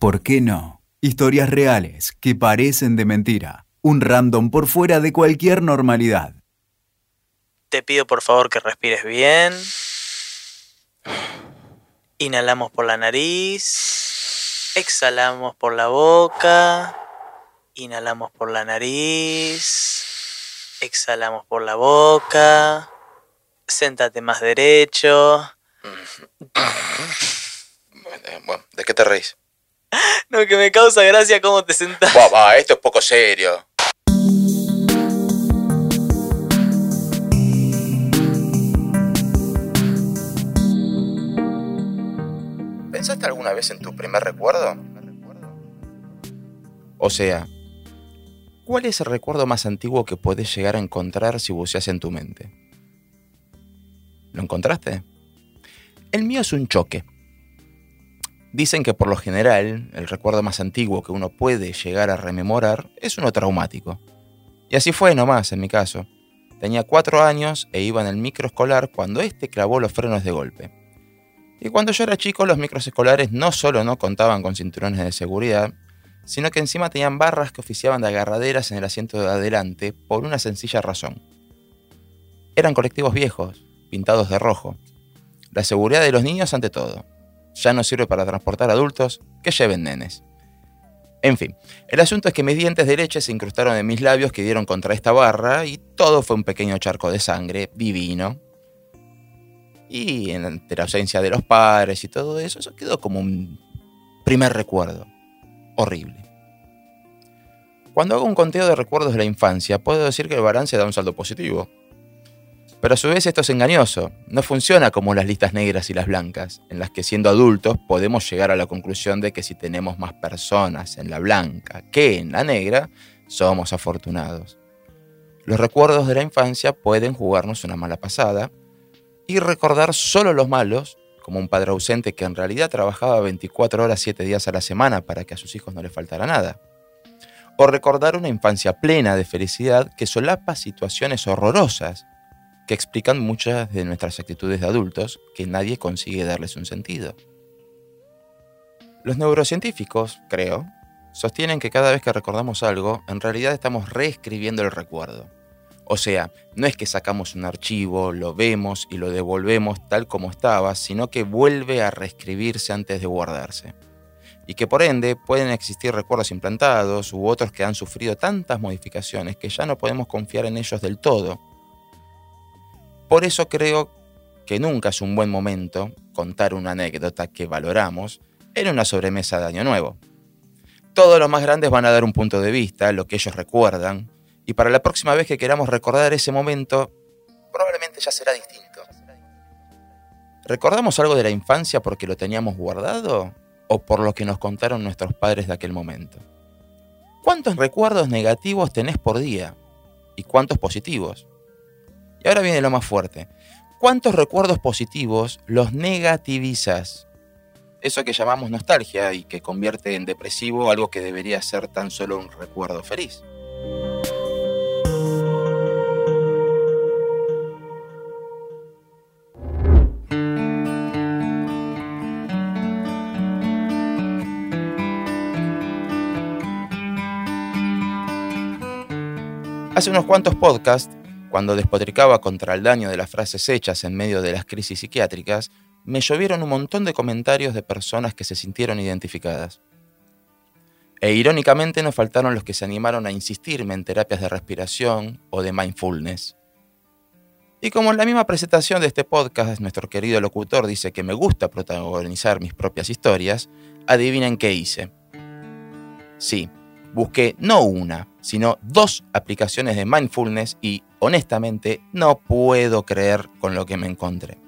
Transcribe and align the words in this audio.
¿Por 0.00 0.22
qué 0.22 0.40
no? 0.40 0.80
Historias 1.02 1.50
reales 1.50 2.12
que 2.22 2.34
parecen 2.34 2.96
de 2.96 3.04
mentira. 3.04 3.66
Un 3.82 4.00
random 4.00 4.50
por 4.50 4.66
fuera 4.66 4.98
de 4.98 5.12
cualquier 5.12 5.60
normalidad. 5.60 6.36
Te 7.68 7.82
pido 7.82 8.06
por 8.06 8.22
favor 8.22 8.48
que 8.48 8.60
respires 8.60 9.04
bien. 9.04 9.52
Inhalamos 12.16 12.70
por 12.70 12.86
la 12.86 12.96
nariz. 12.96 14.72
Exhalamos 14.74 15.54
por 15.56 15.74
la 15.74 15.88
boca. 15.88 16.96
Inhalamos 17.74 18.30
por 18.30 18.50
la 18.50 18.64
nariz. 18.64 19.58
Exhalamos 20.80 21.44
por 21.44 21.60
la 21.60 21.74
boca. 21.74 22.88
Séntate 23.66 24.22
más 24.22 24.40
derecho. 24.40 25.46
Bueno, 28.46 28.64
¿de 28.72 28.84
qué 28.84 28.94
te 28.94 29.04
reís? 29.04 29.36
No, 30.28 30.46
que 30.46 30.56
me 30.56 30.70
causa 30.70 31.02
gracia 31.02 31.40
cómo 31.40 31.64
te 31.64 31.72
sentás. 31.72 32.16
Va, 32.16 32.28
va, 32.28 32.56
esto 32.56 32.74
es 32.74 32.78
poco 32.78 33.00
serio. 33.00 33.66
¿Pensaste 42.92 43.26
alguna 43.26 43.52
vez 43.52 43.70
en 43.70 43.80
tu 43.80 43.96
primer 43.96 44.22
recuerdo? 44.22 44.76
O 46.98 47.08
sea, 47.08 47.48
¿cuál 48.66 48.84
es 48.84 49.00
el 49.00 49.06
recuerdo 49.06 49.46
más 49.46 49.64
antiguo 49.64 50.04
que 50.04 50.16
podés 50.16 50.54
llegar 50.54 50.76
a 50.76 50.80
encontrar 50.80 51.40
si 51.40 51.52
buceas 51.52 51.88
en 51.88 51.98
tu 51.98 52.10
mente? 52.10 52.52
¿Lo 54.32 54.42
encontraste? 54.42 55.02
El 56.12 56.24
mío 56.24 56.42
es 56.42 56.52
un 56.52 56.68
choque. 56.68 57.04
Dicen 58.52 58.82
que 58.82 58.94
por 58.94 59.08
lo 59.08 59.16
general 59.16 59.90
el 59.92 60.08
recuerdo 60.08 60.42
más 60.42 60.58
antiguo 60.58 61.02
que 61.02 61.12
uno 61.12 61.28
puede 61.28 61.72
llegar 61.72 62.10
a 62.10 62.16
rememorar 62.16 62.90
es 62.96 63.16
uno 63.16 63.30
traumático. 63.32 64.00
Y 64.68 64.76
así 64.76 64.92
fue 64.92 65.14
nomás 65.14 65.52
en 65.52 65.60
mi 65.60 65.68
caso. 65.68 66.06
Tenía 66.60 66.82
cuatro 66.82 67.22
años 67.22 67.68
e 67.72 67.80
iba 67.80 68.00
en 68.00 68.08
el 68.08 68.16
micro 68.16 68.46
escolar 68.46 68.90
cuando 68.90 69.20
este 69.20 69.48
clavó 69.48 69.80
los 69.80 69.92
frenos 69.92 70.24
de 70.24 70.30
golpe. 70.30 70.70
Y 71.60 71.68
cuando 71.68 71.92
yo 71.92 72.04
era 72.04 72.16
chico, 72.16 72.44
los 72.44 72.58
micros 72.58 72.86
escolares 72.86 73.32
no 73.32 73.52
solo 73.52 73.84
no 73.84 73.98
contaban 73.98 74.42
con 74.42 74.56
cinturones 74.56 75.04
de 75.04 75.12
seguridad, 75.12 75.72
sino 76.24 76.50
que 76.50 76.58
encima 76.58 76.90
tenían 76.90 77.18
barras 77.18 77.52
que 77.52 77.60
oficiaban 77.60 78.00
de 78.00 78.08
agarraderas 78.08 78.70
en 78.70 78.78
el 78.78 78.84
asiento 78.84 79.20
de 79.20 79.28
adelante 79.28 79.92
por 79.92 80.24
una 80.24 80.38
sencilla 80.38 80.80
razón. 80.80 81.22
Eran 82.56 82.74
colectivos 82.74 83.14
viejos, 83.14 83.64
pintados 83.90 84.28
de 84.28 84.38
rojo. 84.38 84.76
La 85.52 85.64
seguridad 85.64 86.02
de 86.02 86.12
los 86.12 86.22
niños 86.22 86.52
ante 86.54 86.70
todo. 86.70 87.04
Ya 87.62 87.72
no 87.72 87.84
sirve 87.84 88.06
para 88.06 88.26
transportar 88.26 88.70
adultos, 88.70 89.20
que 89.42 89.50
lleven 89.50 89.82
nenes. 89.82 90.22
En 91.22 91.36
fin, 91.36 91.54
el 91.88 92.00
asunto 92.00 92.28
es 92.28 92.34
que 92.34 92.42
mis 92.42 92.56
dientes 92.56 92.86
de 92.86 92.96
leche 92.96 93.20
se 93.20 93.32
incrustaron 93.32 93.76
en 93.76 93.86
mis 93.86 94.00
labios 94.00 94.32
que 94.32 94.42
dieron 94.42 94.64
contra 94.64 94.94
esta 94.94 95.12
barra 95.12 95.66
y 95.66 95.76
todo 95.76 96.22
fue 96.22 96.36
un 96.36 96.44
pequeño 96.44 96.78
charco 96.78 97.10
de 97.10 97.18
sangre 97.18 97.70
divino, 97.74 98.40
y 99.90 100.30
en 100.30 100.62
la 100.68 100.82
ausencia 100.82 101.20
de 101.20 101.30
los 101.30 101.42
padres 101.42 102.04
y 102.04 102.08
todo 102.08 102.38
eso, 102.38 102.60
eso 102.60 102.76
quedó 102.76 103.00
como 103.00 103.18
un 103.18 103.58
primer 104.24 104.52
recuerdo. 104.52 105.06
Horrible. 105.76 106.14
Cuando 107.92 108.14
hago 108.14 108.24
un 108.24 108.36
conteo 108.36 108.68
de 108.68 108.76
recuerdos 108.76 109.12
de 109.12 109.18
la 109.18 109.24
infancia, 109.24 109.82
puedo 109.82 110.04
decir 110.04 110.28
que 110.28 110.36
el 110.36 110.42
balance 110.42 110.76
da 110.76 110.86
un 110.86 110.92
saldo 110.92 111.14
positivo. 111.16 111.68
Pero 112.80 112.94
a 112.94 112.96
su 112.96 113.08
vez 113.08 113.26
esto 113.26 113.42
es 113.42 113.50
engañoso. 113.50 114.10
No 114.26 114.42
funciona 114.42 114.90
como 114.90 115.14
las 115.14 115.26
listas 115.26 115.52
negras 115.52 115.90
y 115.90 115.94
las 115.94 116.06
blancas, 116.06 116.62
en 116.70 116.78
las 116.78 116.90
que 116.90 117.02
siendo 117.02 117.28
adultos 117.28 117.76
podemos 117.86 118.28
llegar 118.30 118.50
a 118.50 118.56
la 118.56 118.66
conclusión 118.66 119.20
de 119.20 119.32
que 119.32 119.42
si 119.42 119.54
tenemos 119.54 119.98
más 119.98 120.14
personas 120.14 120.96
en 120.96 121.10
la 121.10 121.18
blanca 121.18 121.82
que 121.90 122.18
en 122.18 122.32
la 122.32 122.42
negra, 122.42 122.88
somos 123.28 123.72
afortunados. 123.72 124.58
Los 125.44 125.60
recuerdos 125.60 126.06
de 126.06 126.14
la 126.14 126.22
infancia 126.22 126.72
pueden 126.72 127.12
jugarnos 127.12 127.64
una 127.64 127.76
mala 127.76 127.98
pasada 127.98 128.50
y 129.26 129.38
recordar 129.38 129.94
solo 129.94 130.32
los 130.32 130.48
malos, 130.48 130.96
como 131.22 131.38
un 131.38 131.48
padre 131.48 131.70
ausente 131.70 132.14
que 132.14 132.24
en 132.24 132.34
realidad 132.34 132.70
trabajaba 132.70 133.20
24 133.20 133.84
horas 133.84 134.00
7 134.00 134.24
días 134.24 134.48
a 134.48 134.52
la 134.52 134.60
semana 134.60 135.02
para 135.02 135.24
que 135.24 135.34
a 135.34 135.36
sus 135.36 135.54
hijos 135.54 135.74
no 135.74 135.82
les 135.82 135.92
faltara 135.92 136.26
nada. 136.26 136.60
O 137.58 137.66
recordar 137.66 138.16
una 138.16 138.28
infancia 138.28 138.80
plena 138.80 139.16
de 139.16 139.24
felicidad 139.26 139.90
que 139.96 140.06
solapa 140.06 140.56
situaciones 140.56 141.26
horrorosas 141.26 142.06
que 142.70 142.74
explican 142.74 143.18
muchas 143.18 143.72
de 143.72 143.84
nuestras 143.84 144.20
actitudes 144.20 144.60
de 144.60 144.66
adultos 144.68 145.18
que 145.34 145.44
nadie 145.44 145.76
consigue 145.76 146.22
darles 146.22 146.54
un 146.54 146.66
sentido. 146.66 147.16
Los 149.02 149.16
neurocientíficos, 149.16 150.20
creo, 150.28 150.66
sostienen 151.12 151.58
que 151.58 151.70
cada 151.70 151.90
vez 151.90 152.00
que 152.00 152.12
recordamos 152.12 152.62
algo, 152.62 153.02
en 153.08 153.20
realidad 153.20 153.54
estamos 153.54 153.88
reescribiendo 153.88 154.62
el 154.62 154.70
recuerdo. 154.70 155.28
O 155.84 155.96
sea, 155.96 156.30
no 156.54 156.68
es 156.68 156.76
que 156.76 156.86
sacamos 156.86 157.34
un 157.34 157.44
archivo, 157.44 158.12
lo 158.12 158.36
vemos 158.36 158.86
y 158.88 158.98
lo 158.98 159.10
devolvemos 159.10 159.88
tal 159.88 160.06
como 160.06 160.30
estaba, 160.30 160.76
sino 160.76 161.10
que 161.10 161.24
vuelve 161.24 161.82
a 161.82 161.90
reescribirse 161.90 162.72
antes 162.72 163.00
de 163.00 163.06
guardarse. 163.08 163.74
Y 164.46 164.54
que 164.54 164.68
por 164.68 164.82
ende 164.82 165.16
pueden 165.16 165.48
existir 165.48 165.92
recuerdos 165.92 166.30
implantados 166.30 167.12
u 167.12 167.26
otros 167.26 167.50
que 167.50 167.64
han 167.64 167.74
sufrido 167.74 168.16
tantas 168.16 168.60
modificaciones 168.60 169.36
que 169.36 169.48
ya 169.48 169.66
no 169.66 169.76
podemos 169.76 170.06
confiar 170.06 170.46
en 170.46 170.56
ellos 170.56 170.80
del 170.80 170.98
todo. 171.00 171.49
Por 173.10 173.24
eso 173.24 173.48
creo 173.48 173.90
que 174.46 174.60
nunca 174.60 174.90
es 174.90 175.00
un 175.00 175.16
buen 175.16 175.28
momento 175.28 175.90
contar 176.12 176.54
una 176.54 176.70
anécdota 176.70 177.26
que 177.26 177.48
valoramos 177.48 178.20
en 178.54 178.68
una 178.68 178.84
sobremesa 178.84 179.40
de 179.40 179.46
Año 179.46 179.64
Nuevo. 179.64 179.96
Todos 180.94 181.18
los 181.18 181.28
más 181.28 181.42
grandes 181.42 181.70
van 181.70 181.84
a 181.86 181.90
dar 181.90 182.04
un 182.04 182.12
punto 182.12 182.40
de 182.40 182.52
vista, 182.52 182.92
lo 182.92 183.08
que 183.08 183.16
ellos 183.16 183.34
recuerdan, 183.34 184.08
y 184.46 184.52
para 184.52 184.70
la 184.70 184.80
próxima 184.80 185.12
vez 185.16 185.26
que 185.26 185.38
queramos 185.38 185.68
recordar 185.68 186.12
ese 186.12 186.30
momento, 186.30 186.92
probablemente 187.52 187.98
ya 187.98 188.12
será 188.12 188.32
distinto. 188.32 188.80
¿Recordamos 190.44 191.00
algo 191.00 191.16
de 191.16 191.24
la 191.24 191.30
infancia 191.30 191.82
porque 191.82 192.06
lo 192.06 192.16
teníamos 192.16 192.56
guardado 192.56 193.34
o 193.66 193.80
por 193.80 193.98
lo 193.98 194.14
que 194.14 194.24
nos 194.24 194.38
contaron 194.38 194.84
nuestros 194.84 195.14
padres 195.14 195.48
de 195.48 195.54
aquel 195.54 195.72
momento? 195.72 196.18
¿Cuántos 197.24 197.56
recuerdos 197.56 198.08
negativos 198.08 198.72
tenés 198.72 198.98
por 198.98 199.18
día? 199.18 199.56
¿Y 200.14 200.22
cuántos 200.22 200.58
positivos? 200.58 201.26
Y 202.22 202.28
ahora 202.28 202.42
viene 202.42 202.60
lo 202.60 202.70
más 202.70 202.84
fuerte. 202.84 203.28
¿Cuántos 203.78 204.14
recuerdos 204.14 204.58
positivos 204.58 205.40
los 205.46 205.72
negativizas? 205.72 207.06
Eso 207.80 208.04
que 208.04 208.12
llamamos 208.12 208.50
nostalgia 208.50 209.14
y 209.14 209.24
que 209.24 209.40
convierte 209.40 209.94
en 209.94 210.04
depresivo 210.04 210.70
algo 210.70 210.90
que 210.90 211.00
debería 211.00 211.40
ser 211.40 211.66
tan 211.68 211.90
solo 211.90 212.18
un 212.18 212.30
recuerdo 212.30 212.82
feliz. 212.82 213.22
Hace 229.74 229.88
unos 229.88 230.04
cuantos 230.04 230.34
podcasts, 230.34 230.94
cuando 231.30 231.56
despotricaba 231.56 232.20
contra 232.20 232.54
el 232.54 232.62
daño 232.62 232.90
de 232.90 232.96
las 232.96 233.10
frases 233.10 233.48
hechas 233.48 233.84
en 233.84 233.94
medio 233.94 234.20
de 234.20 234.32
las 234.32 234.44
crisis 234.44 234.80
psiquiátricas, 234.80 235.50
me 235.84 236.00
llovieron 236.00 236.42
un 236.42 236.48
montón 236.48 236.84
de 236.84 236.92
comentarios 236.92 237.54
de 237.54 237.62
personas 237.62 238.14
que 238.14 238.24
se 238.24 238.34
sintieron 238.34 238.80
identificadas. 238.80 239.60
E 241.00 241.14
irónicamente 241.14 241.82
no 241.82 241.92
faltaron 241.92 242.34
los 242.34 242.44
que 242.44 242.52
se 242.52 242.64
animaron 242.64 243.06
a 243.06 243.10
insistirme 243.10 243.72
en 243.74 243.84
terapias 243.84 244.20
de 244.20 244.28
respiración 244.28 245.22
o 245.30 245.42
de 245.42 245.52
mindfulness. 245.52 246.36
Y 247.62 247.70
como 247.70 247.90
en 247.90 247.96
la 247.96 248.04
misma 248.06 248.26
presentación 248.26 248.80
de 248.80 248.86
este 248.86 249.04
podcast 249.04 249.60
nuestro 249.60 249.88
querido 249.88 250.20
locutor 250.20 250.66
dice 250.66 250.92
que 250.92 251.02
me 251.02 251.12
gusta 251.12 251.48
protagonizar 251.48 252.40
mis 252.40 252.54
propias 252.54 252.90
historias, 252.90 253.48
adivinen 253.86 254.36
qué 254.36 254.52
hice. 254.52 254.92
Sí, 256.18 256.50
busqué 256.92 257.36
no 257.38 257.62
una, 257.62 258.08
sino 258.20 258.58
dos 258.62 259.04
aplicaciones 259.12 259.76
de 259.76 259.86
mindfulness 259.86 260.56
y 260.60 260.82
honestamente 260.98 261.80
no 261.92 262.18
puedo 262.18 262.84
creer 262.84 263.28
con 263.40 263.54
lo 263.54 263.66
que 263.66 263.76
me 263.76 263.86
encontré. 263.86 264.38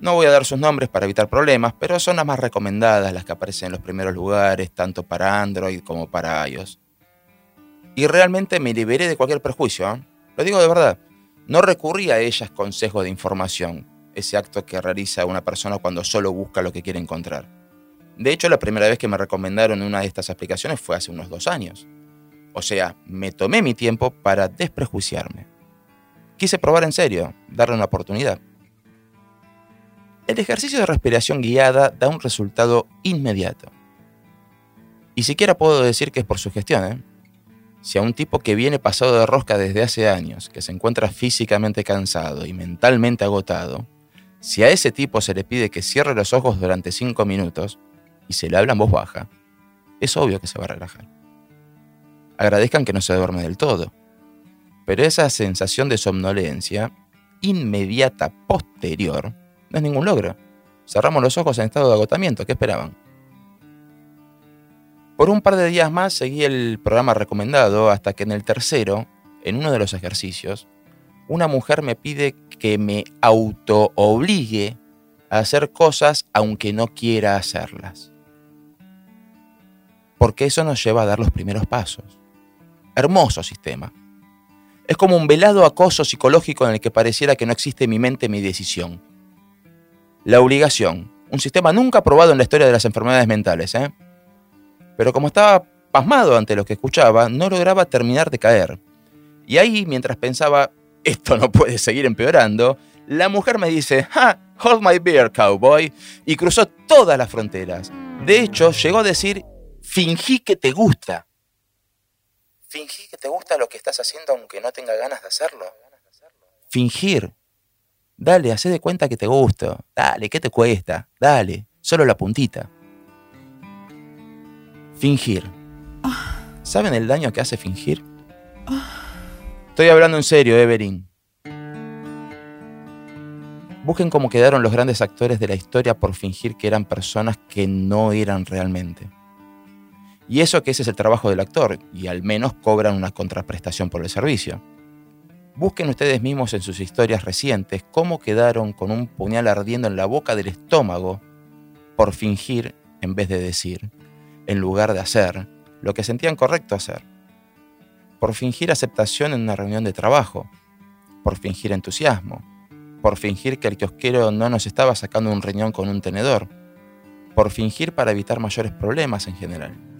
No 0.00 0.14
voy 0.14 0.26
a 0.26 0.30
dar 0.30 0.44
sus 0.44 0.58
nombres 0.58 0.88
para 0.88 1.06
evitar 1.06 1.28
problemas, 1.28 1.74
pero 1.78 2.00
son 2.00 2.16
las 2.16 2.26
más 2.26 2.40
recomendadas, 2.40 3.12
las 3.12 3.24
que 3.24 3.32
aparecen 3.32 3.66
en 3.66 3.72
los 3.72 3.80
primeros 3.80 4.12
lugares, 4.12 4.72
tanto 4.72 5.04
para 5.04 5.40
Android 5.40 5.80
como 5.80 6.10
para 6.10 6.48
iOS. 6.48 6.80
Y 7.94 8.06
realmente 8.06 8.58
me 8.58 8.74
liberé 8.74 9.06
de 9.06 9.16
cualquier 9.16 9.40
prejuicio, 9.40 9.94
¿eh? 9.94 10.02
lo 10.36 10.44
digo 10.44 10.60
de 10.60 10.66
verdad. 10.66 10.98
No 11.46 11.62
recurrí 11.62 12.10
a 12.10 12.18
ellas 12.18 12.50
con 12.50 12.72
sesgo 12.72 13.02
de 13.02 13.10
información, 13.10 13.86
ese 14.14 14.36
acto 14.36 14.64
que 14.66 14.80
realiza 14.80 15.24
una 15.26 15.44
persona 15.44 15.78
cuando 15.78 16.02
solo 16.02 16.32
busca 16.32 16.62
lo 16.62 16.72
que 16.72 16.82
quiere 16.82 16.98
encontrar. 16.98 17.61
De 18.18 18.32
hecho, 18.32 18.48
la 18.48 18.58
primera 18.58 18.88
vez 18.88 18.98
que 18.98 19.08
me 19.08 19.16
recomendaron 19.16 19.82
una 19.82 20.00
de 20.00 20.06
estas 20.06 20.30
aplicaciones 20.30 20.80
fue 20.80 20.96
hace 20.96 21.10
unos 21.10 21.28
dos 21.28 21.46
años. 21.46 21.86
O 22.52 22.62
sea, 22.62 22.96
me 23.06 23.32
tomé 23.32 23.62
mi 23.62 23.74
tiempo 23.74 24.10
para 24.10 24.48
desprejuiciarme. 24.48 25.46
Quise 26.36 26.58
probar 26.58 26.84
en 26.84 26.92
serio, 26.92 27.34
darle 27.48 27.76
una 27.76 27.84
oportunidad. 27.84 28.40
El 30.26 30.38
ejercicio 30.38 30.78
de 30.78 30.86
respiración 30.86 31.40
guiada 31.40 31.90
da 31.90 32.08
un 32.08 32.20
resultado 32.20 32.86
inmediato. 33.02 33.70
Y 35.14 35.24
siquiera 35.24 35.56
puedo 35.56 35.82
decir 35.82 36.12
que 36.12 36.20
es 36.20 36.26
por 36.26 36.38
su 36.38 36.50
gestión, 36.50 36.84
¿eh? 36.84 37.02
Si 37.80 37.98
a 37.98 38.02
un 38.02 38.14
tipo 38.14 38.38
que 38.38 38.54
viene 38.54 38.78
pasado 38.78 39.18
de 39.18 39.26
rosca 39.26 39.58
desde 39.58 39.82
hace 39.82 40.08
años, 40.08 40.48
que 40.48 40.62
se 40.62 40.70
encuentra 40.70 41.08
físicamente 41.08 41.82
cansado 41.82 42.46
y 42.46 42.52
mentalmente 42.52 43.24
agotado, 43.24 43.88
si 44.38 44.62
a 44.62 44.70
ese 44.70 44.92
tipo 44.92 45.20
se 45.20 45.34
le 45.34 45.42
pide 45.42 45.70
que 45.70 45.82
cierre 45.82 46.14
los 46.14 46.32
ojos 46.32 46.60
durante 46.60 46.92
cinco 46.92 47.24
minutos 47.24 47.80
y 48.32 48.34
se 48.34 48.48
le 48.48 48.56
habla 48.56 48.72
en 48.72 48.78
voz 48.78 48.90
baja, 48.90 49.28
es 50.00 50.16
obvio 50.16 50.40
que 50.40 50.46
se 50.46 50.58
va 50.58 50.64
a 50.64 50.68
relajar. 50.68 51.06
Agradezcan 52.38 52.86
que 52.86 52.94
no 52.94 53.02
se 53.02 53.14
duerme 53.14 53.42
del 53.42 53.58
todo, 53.58 53.92
pero 54.86 55.04
esa 55.04 55.28
sensación 55.28 55.90
de 55.90 55.98
somnolencia 55.98 56.90
inmediata 57.42 58.32
posterior 58.48 59.34
no 59.68 59.76
es 59.76 59.82
ningún 59.82 60.06
logro. 60.06 60.34
Cerramos 60.86 61.22
los 61.22 61.36
ojos 61.36 61.58
en 61.58 61.66
estado 61.66 61.88
de 61.88 61.94
agotamiento, 61.94 62.46
¿qué 62.46 62.52
esperaban? 62.52 62.96
Por 65.18 65.28
un 65.28 65.42
par 65.42 65.56
de 65.56 65.68
días 65.68 65.92
más 65.92 66.14
seguí 66.14 66.42
el 66.42 66.80
programa 66.82 67.12
recomendado 67.12 67.90
hasta 67.90 68.14
que 68.14 68.22
en 68.22 68.32
el 68.32 68.44
tercero, 68.44 69.06
en 69.44 69.56
uno 69.56 69.70
de 69.70 69.78
los 69.78 69.92
ejercicios, 69.92 70.68
una 71.28 71.48
mujer 71.48 71.82
me 71.82 71.96
pide 71.96 72.34
que 72.58 72.78
me 72.78 73.04
auto-obligue 73.20 74.78
a 75.28 75.38
hacer 75.38 75.70
cosas 75.70 76.26
aunque 76.32 76.72
no 76.72 76.88
quiera 76.88 77.36
hacerlas. 77.36 78.11
Porque 80.22 80.44
eso 80.44 80.62
nos 80.62 80.84
lleva 80.84 81.02
a 81.02 81.04
dar 81.04 81.18
los 81.18 81.32
primeros 81.32 81.66
pasos. 81.66 82.04
Hermoso 82.94 83.42
sistema. 83.42 83.92
Es 84.86 84.96
como 84.96 85.16
un 85.16 85.26
velado 85.26 85.66
acoso 85.66 86.04
psicológico 86.04 86.64
en 86.64 86.74
el 86.74 86.80
que 86.80 86.92
pareciera 86.92 87.34
que 87.34 87.44
no 87.44 87.50
existe 87.50 87.88
mi 87.88 87.98
mente 87.98 88.28
mi 88.28 88.40
decisión. 88.40 89.02
La 90.24 90.38
obligación, 90.38 91.10
un 91.28 91.40
sistema 91.40 91.72
nunca 91.72 92.04
probado 92.04 92.30
en 92.30 92.38
la 92.38 92.44
historia 92.44 92.68
de 92.68 92.72
las 92.72 92.84
enfermedades 92.84 93.26
mentales, 93.26 93.74
¿eh? 93.74 93.92
pero 94.96 95.12
como 95.12 95.26
estaba 95.26 95.64
pasmado 95.90 96.36
ante 96.36 96.54
lo 96.54 96.64
que 96.64 96.74
escuchaba, 96.74 97.28
no 97.28 97.50
lograba 97.50 97.84
terminar 97.86 98.30
de 98.30 98.38
caer. 98.38 98.78
Y 99.44 99.58
ahí, 99.58 99.86
mientras 99.86 100.16
pensaba, 100.18 100.70
esto 101.02 101.36
no 101.36 101.50
puede 101.50 101.78
seguir 101.78 102.06
empeorando, 102.06 102.78
la 103.08 103.28
mujer 103.28 103.58
me 103.58 103.70
dice, 103.70 104.06
¡Ah! 104.14 104.38
Hold 104.62 104.82
my 104.82 105.00
beer, 105.00 105.32
cowboy, 105.32 105.92
y 106.24 106.36
cruzó 106.36 106.66
todas 106.66 107.18
las 107.18 107.28
fronteras. 107.28 107.90
De 108.24 108.38
hecho, 108.38 108.70
llegó 108.70 108.98
a 108.98 109.02
decir, 109.02 109.44
fingí 109.82 110.40
que 110.40 110.56
te 110.56 110.72
gusta. 110.72 111.26
Fingí 112.68 113.08
que 113.08 113.18
te 113.18 113.28
gusta 113.28 113.58
lo 113.58 113.68
que 113.68 113.76
estás 113.76 114.00
haciendo 114.00 114.32
aunque 114.32 114.60
no 114.60 114.72
tenga 114.72 114.94
ganas 114.96 115.20
de 115.20 115.28
hacerlo. 115.28 115.66
Fingir. 116.70 117.34
Dale, 118.16 118.52
hacé 118.52 118.70
de 118.70 118.80
cuenta 118.80 119.08
que 119.08 119.16
te 119.16 119.26
gusto. 119.26 119.78
Dale, 119.94 120.30
¿qué 120.30 120.40
te 120.40 120.48
cuesta? 120.48 121.08
Dale, 121.20 121.66
solo 121.80 122.04
la 122.04 122.16
puntita. 122.16 122.70
Fingir. 124.98 125.50
¿Saben 126.62 126.94
el 126.94 127.06
daño 127.06 127.32
que 127.32 127.40
hace 127.40 127.56
fingir? 127.56 128.02
Estoy 129.68 129.88
hablando 129.88 130.16
en 130.16 130.22
serio, 130.22 130.56
Evelyn. 130.56 131.08
Busquen 133.84 134.10
cómo 134.10 134.30
quedaron 134.30 134.62
los 134.62 134.72
grandes 134.72 135.02
actores 135.02 135.40
de 135.40 135.48
la 135.48 135.54
historia 135.54 135.98
por 135.98 136.14
fingir 136.14 136.56
que 136.56 136.68
eran 136.68 136.84
personas 136.84 137.36
que 137.48 137.66
no 137.66 138.12
eran 138.12 138.46
realmente. 138.46 139.10
Y 140.32 140.40
eso 140.40 140.62
que 140.62 140.70
ese 140.70 140.80
es 140.80 140.88
el 140.88 140.96
trabajo 140.96 141.28
del 141.28 141.40
actor, 141.40 141.78
y 141.92 142.06
al 142.06 142.22
menos 142.22 142.54
cobran 142.54 142.96
una 142.96 143.10
contraprestación 143.10 143.90
por 143.90 144.00
el 144.00 144.08
servicio. 144.08 144.62
Busquen 145.56 145.90
ustedes 145.90 146.22
mismos 146.22 146.54
en 146.54 146.62
sus 146.62 146.80
historias 146.80 147.26
recientes 147.26 147.84
cómo 147.90 148.18
quedaron 148.18 148.72
con 148.72 148.90
un 148.90 149.08
puñal 149.08 149.46
ardiendo 149.46 149.88
en 149.88 149.96
la 149.96 150.06
boca 150.06 150.34
del 150.34 150.48
estómago 150.48 151.20
por 151.98 152.14
fingir 152.14 152.74
en 153.02 153.14
vez 153.14 153.28
de 153.28 153.40
decir 153.40 153.90
en 154.46 154.58
lugar 154.58 154.94
de 154.94 155.00
hacer 155.00 155.50
lo 155.82 155.92
que 155.92 156.02
sentían 156.02 156.34
correcto 156.34 156.74
hacer. 156.74 157.04
Por 158.18 158.32
fingir 158.32 158.72
aceptación 158.72 159.34
en 159.34 159.42
una 159.42 159.54
reunión 159.54 159.84
de 159.84 159.92
trabajo. 159.92 160.48
Por 161.22 161.36
fingir 161.36 161.72
entusiasmo. 161.72 162.42
Por 163.02 163.18
fingir 163.18 163.58
que 163.58 163.68
el 163.68 163.76
kiosquero 163.76 164.30
no 164.30 164.48
nos 164.48 164.66
estaba 164.66 164.94
sacando 164.94 165.30
un 165.30 165.42
riñón 165.42 165.72
con 165.72 165.90
un 165.90 166.00
tenedor. 166.00 166.48
Por 167.34 167.50
fingir 167.50 167.92
para 167.92 168.12
evitar 168.12 168.40
mayores 168.40 168.72
problemas 168.72 169.26
en 169.26 169.36
general. 169.36 169.91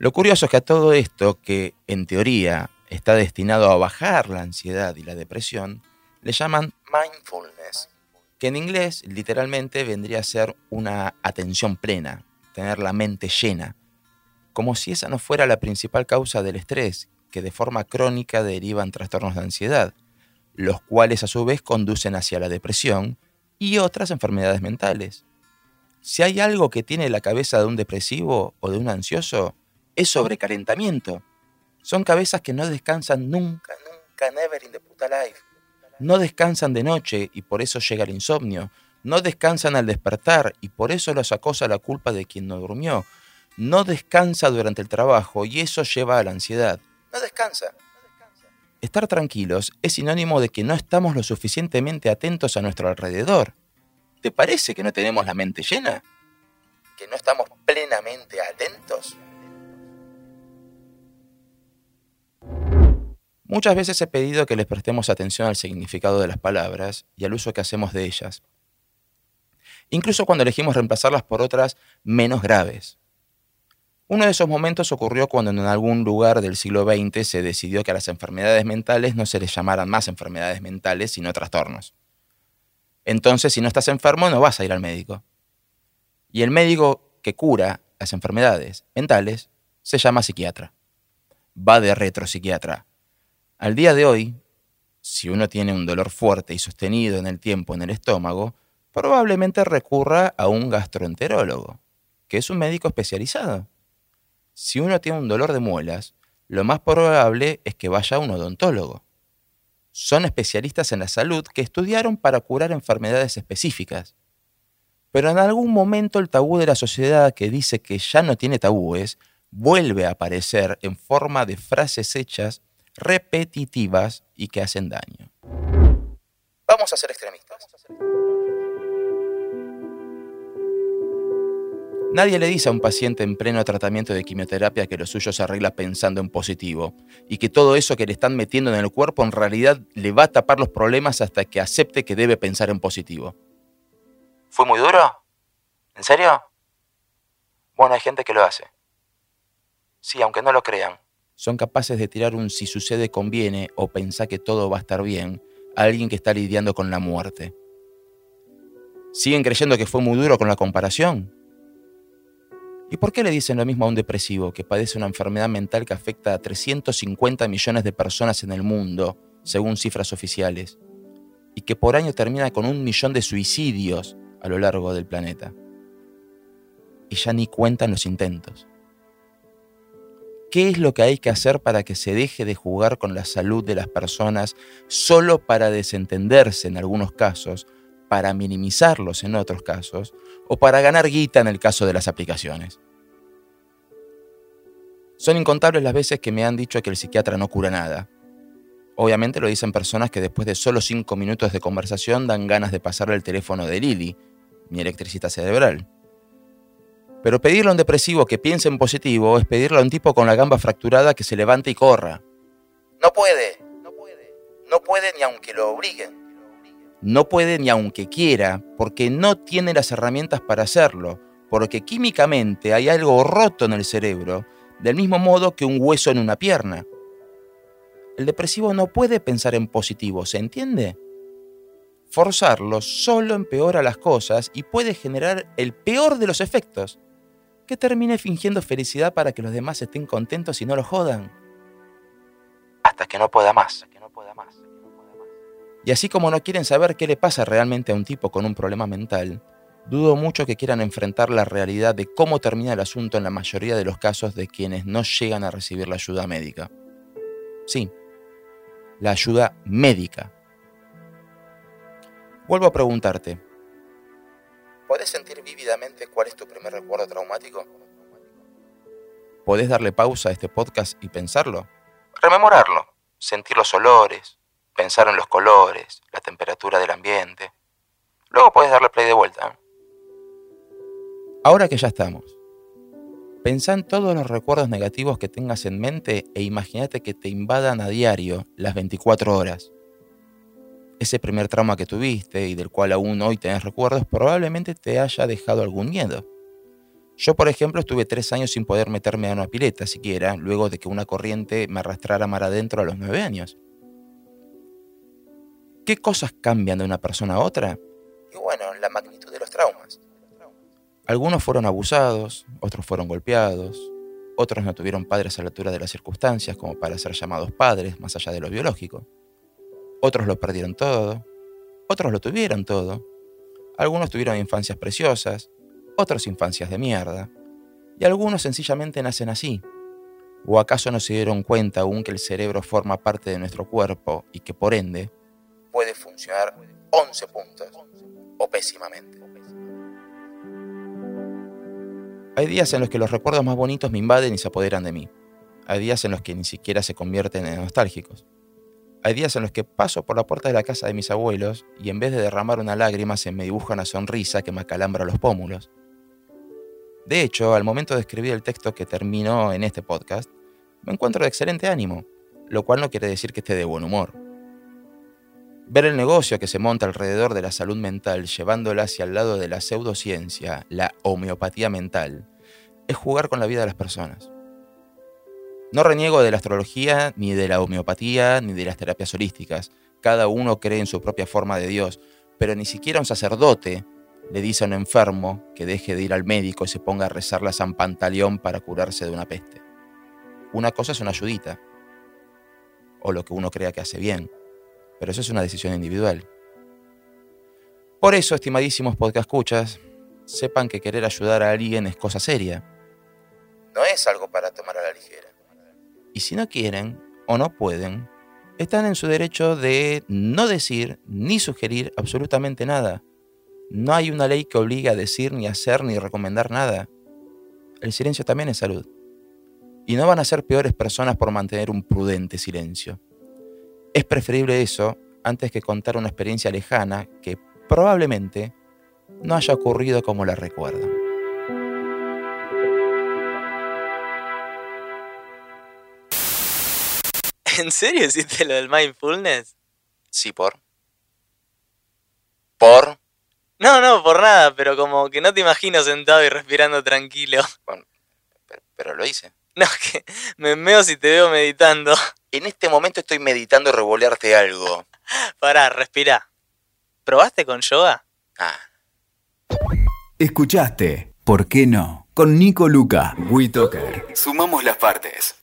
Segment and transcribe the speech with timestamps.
[0.00, 4.40] Lo curioso es que a todo esto, que en teoría está destinado a bajar la
[4.40, 5.82] ansiedad y la depresión,
[6.22, 7.90] le llaman mindfulness,
[8.38, 12.24] que en inglés literalmente vendría a ser una atención plena,
[12.54, 13.76] tener la mente llena,
[14.54, 18.92] como si esa no fuera la principal causa del estrés, que de forma crónica derivan
[18.92, 19.92] trastornos de ansiedad,
[20.54, 23.18] los cuales a su vez conducen hacia la depresión
[23.58, 25.26] y otras enfermedades mentales.
[26.00, 29.54] Si hay algo que tiene la cabeza de un depresivo o de un ansioso,
[29.96, 31.22] es sobrecalentamiento
[31.82, 35.40] son cabezas que no descansan nunca, nunca, never in the puta life.
[35.98, 38.70] No descansan de noche y por eso llega el insomnio.
[39.02, 43.06] No descansan al despertar y por eso los acosa la culpa de quien no durmió.
[43.56, 46.80] No descansa durante el trabajo y eso lleva a la ansiedad.
[47.12, 47.74] No descansa.
[48.80, 53.54] Estar tranquilos es sinónimo de que no estamos lo suficientemente atentos a nuestro alrededor.
[54.22, 56.02] ¿Te parece que no tenemos la mente llena?
[56.96, 59.16] ¿Que no estamos plenamente atentos?
[63.50, 67.34] Muchas veces he pedido que les prestemos atención al significado de las palabras y al
[67.34, 68.44] uso que hacemos de ellas,
[69.88, 72.96] incluso cuando elegimos reemplazarlas por otras menos graves.
[74.06, 77.90] Uno de esos momentos ocurrió cuando en algún lugar del siglo XX se decidió que
[77.90, 81.92] a las enfermedades mentales no se les llamaran más enfermedades mentales, sino trastornos.
[83.04, 85.24] Entonces, si no estás enfermo, no vas a ir al médico.
[86.30, 89.50] Y el médico que cura las enfermedades mentales
[89.82, 90.72] se llama psiquiatra.
[91.56, 92.86] Va de retropsiquiatra
[93.60, 94.34] al día de hoy,
[95.02, 98.54] si uno tiene un dolor fuerte y sostenido en el tiempo en el estómago,
[98.90, 101.78] probablemente recurra a un gastroenterólogo,
[102.26, 103.68] que es un médico especializado.
[104.54, 106.14] Si uno tiene un dolor de muelas,
[106.48, 109.04] lo más probable es que vaya a un odontólogo.
[109.92, 114.14] Son especialistas en la salud que estudiaron para curar enfermedades específicas.
[115.10, 118.58] Pero en algún momento el tabú de la sociedad que dice que ya no tiene
[118.58, 119.18] tabúes
[119.50, 122.62] vuelve a aparecer en forma de frases hechas
[123.00, 125.30] repetitivas y que hacen daño.
[126.66, 127.66] Vamos a ser extremistas.
[132.12, 135.42] Nadie le dice a un paciente en pleno tratamiento de quimioterapia que lo suyo se
[135.44, 136.92] arregla pensando en positivo
[137.28, 140.24] y que todo eso que le están metiendo en el cuerpo en realidad le va
[140.24, 143.36] a tapar los problemas hasta que acepte que debe pensar en positivo.
[144.50, 145.22] ¿Fue muy duro?
[145.94, 146.42] ¿En serio?
[147.76, 148.64] Bueno, hay gente que lo hace.
[150.00, 150.98] Sí, aunque no lo crean
[151.40, 155.02] son capaces de tirar un si sucede conviene o pensar que todo va a estar
[155.02, 155.42] bien
[155.74, 157.54] a alguien que está lidiando con la muerte.
[159.14, 161.32] ¿Siguen creyendo que fue muy duro con la comparación?
[162.90, 165.86] ¿Y por qué le dicen lo mismo a un depresivo que padece una enfermedad mental
[165.86, 170.78] que afecta a 350 millones de personas en el mundo, según cifras oficiales,
[171.54, 175.54] y que por año termina con un millón de suicidios a lo largo del planeta?
[177.08, 178.66] Y ya ni cuentan los intentos.
[180.50, 183.24] ¿Qué es lo que hay que hacer para que se deje de jugar con la
[183.24, 184.56] salud de las personas
[184.88, 187.68] solo para desentenderse en algunos casos,
[188.08, 190.12] para minimizarlos en otros casos,
[190.48, 192.80] o para ganar guita en el caso de las aplicaciones?
[195.18, 198.08] Son incontables las veces que me han dicho que el psiquiatra no cura nada.
[198.96, 202.80] Obviamente lo dicen personas que después de solo cinco minutos de conversación dan ganas de
[202.80, 204.16] pasarle el teléfono de Lili,
[204.68, 205.86] mi electricista cerebral.
[207.22, 210.26] Pero pedirle a un depresivo que piense en positivo es pedirle a un tipo con
[210.26, 212.22] la gamba fracturada que se levante y corra.
[213.02, 214.34] No puede, no puede,
[214.70, 216.18] no puede ni aunque lo obliguen.
[217.02, 222.88] No puede ni aunque quiera, porque no tiene las herramientas para hacerlo, porque químicamente hay
[222.88, 224.46] algo roto en el cerebro,
[224.80, 226.84] del mismo modo que un hueso en una pierna.
[228.16, 230.96] El depresivo no puede pensar en positivo, ¿se entiende?
[232.10, 236.98] Forzarlo solo empeora las cosas y puede generar el peor de los efectos
[237.70, 241.30] que termine fingiendo felicidad para que los demás estén contentos y no lo jodan.
[242.82, 243.86] Hasta que no pueda más.
[245.84, 248.56] Y así como no quieren saber qué le pasa realmente a un tipo con un
[248.56, 249.40] problema mental,
[249.86, 253.76] dudo mucho que quieran enfrentar la realidad de cómo termina el asunto en la mayoría
[253.76, 256.72] de los casos de quienes no llegan a recibir la ayuda médica.
[257.66, 257.88] Sí,
[258.98, 260.32] la ayuda médica.
[262.48, 263.38] Vuelvo a preguntarte,
[264.90, 267.64] ¿Podés sentir vívidamente cuál es tu primer recuerdo traumático?
[269.44, 271.68] ¿Podés darle pausa a este podcast y pensarlo?
[272.20, 274.40] Rememorarlo, sentir los olores,
[274.74, 277.52] pensar en los colores, la temperatura del ambiente.
[278.30, 279.56] Luego podés darle play de vuelta.
[281.44, 282.24] Ahora que ya estamos,
[283.44, 287.80] pensá en todos los recuerdos negativos que tengas en mente e imagínate que te invadan
[287.80, 289.70] a diario las 24 horas
[291.00, 295.26] ese primer trauma que tuviste y del cual aún hoy tenés recuerdos probablemente te haya
[295.26, 296.26] dejado algún miedo.
[297.16, 300.78] Yo, por ejemplo, estuve tres años sin poder meterme a una pileta siquiera, luego de
[300.78, 303.56] que una corriente me arrastrara mar adentro a los nueve años.
[305.86, 307.78] ¿Qué cosas cambian de una persona a otra?
[308.32, 310.00] Y bueno, la magnitud de los traumas.
[311.06, 313.80] Algunos fueron abusados, otros fueron golpeados,
[314.36, 317.98] otros no tuvieron padres a la altura de las circunstancias como para ser llamados padres
[317.98, 319.06] más allá de lo biológico.
[320.02, 321.24] Otros lo perdieron todo,
[321.88, 323.06] otros lo tuvieron todo.
[323.76, 325.50] Algunos tuvieron infancias preciosas,
[325.96, 327.30] otros infancias de mierda.
[327.98, 329.60] Y algunos sencillamente nacen así.
[330.46, 334.24] ¿O acaso no se dieron cuenta aún que el cerebro forma parte de nuestro cuerpo
[334.32, 335.10] y que por ende
[335.70, 336.56] puede funcionar
[336.90, 337.68] 11 puntos
[338.38, 339.20] o pésimamente?
[342.36, 344.92] Hay días en los que los recuerdos más bonitos me invaden y se apoderan de
[344.92, 345.08] mí.
[345.66, 348.24] Hay días en los que ni siquiera se convierten en nostálgicos.
[349.02, 351.64] Hay días en los que paso por la puerta de la casa de mis abuelos
[351.82, 355.06] y en vez de derramar una lágrima se me dibuja una sonrisa que me acalambra
[355.06, 355.70] los pómulos.
[357.06, 360.28] De hecho, al momento de escribir el texto que terminó en este podcast,
[360.82, 362.04] me encuentro de excelente ánimo,
[362.50, 364.12] lo cual no quiere decir que esté de buen humor.
[365.66, 369.38] Ver el negocio que se monta alrededor de la salud mental llevándola hacia el lado
[369.38, 372.28] de la pseudociencia, la homeopatía mental,
[372.86, 374.30] es jugar con la vida de las personas.
[375.72, 379.70] No reniego de la astrología, ni de la homeopatía, ni de las terapias holísticas.
[380.00, 382.00] Cada uno cree en su propia forma de Dios,
[382.38, 383.84] pero ni siquiera un sacerdote
[384.32, 387.08] le dice a un enfermo que deje de ir al médico y se ponga a
[387.08, 389.62] rezar la San Pantaleón para curarse de una peste.
[390.52, 391.60] Una cosa es una ayudita,
[393.02, 394.30] o lo que uno crea que hace bien,
[394.98, 396.28] pero eso es una decisión individual.
[398.00, 399.80] Por eso, estimadísimos podcast escuchas,
[400.24, 402.64] sepan que querer ayudar a alguien es cosa seria.
[403.74, 405.29] No es algo para tomar a la ligera.
[406.12, 408.08] Y si no quieren o no pueden,
[408.58, 413.02] están en su derecho de no decir ni sugerir absolutamente nada.
[413.70, 416.88] No hay una ley que obligue a decir, ni hacer, ni recomendar nada.
[417.80, 418.86] El silencio también es salud.
[419.86, 423.00] Y no van a ser peores personas por mantener un prudente silencio.
[423.94, 427.38] Es preferible eso antes que contar una experiencia lejana que
[427.68, 428.52] probablemente
[429.22, 431.09] no haya ocurrido como la recuerdan.
[437.64, 439.56] ¿En serio hiciste lo del mindfulness?
[440.10, 440.58] Sí, por.
[442.58, 442.98] ¿Por?
[443.58, 447.42] No, no, por nada, pero como que no te imagino sentado y respirando tranquilo.
[447.66, 447.84] Bueno,
[448.74, 449.32] pero, lo hice.
[449.54, 450.04] No, que
[450.38, 451.94] me meo si te veo meditando.
[452.32, 454.86] En este momento estoy meditando revolearte algo.
[455.40, 456.30] Pará, respira.
[457.02, 458.04] ¿Probaste con yoga?
[458.38, 458.56] Ah,
[460.16, 462.06] Escuchaste, ¿por qué no?
[462.14, 464.06] Con Nico Luca, WeToker.
[464.14, 465.39] Sumamos las partes.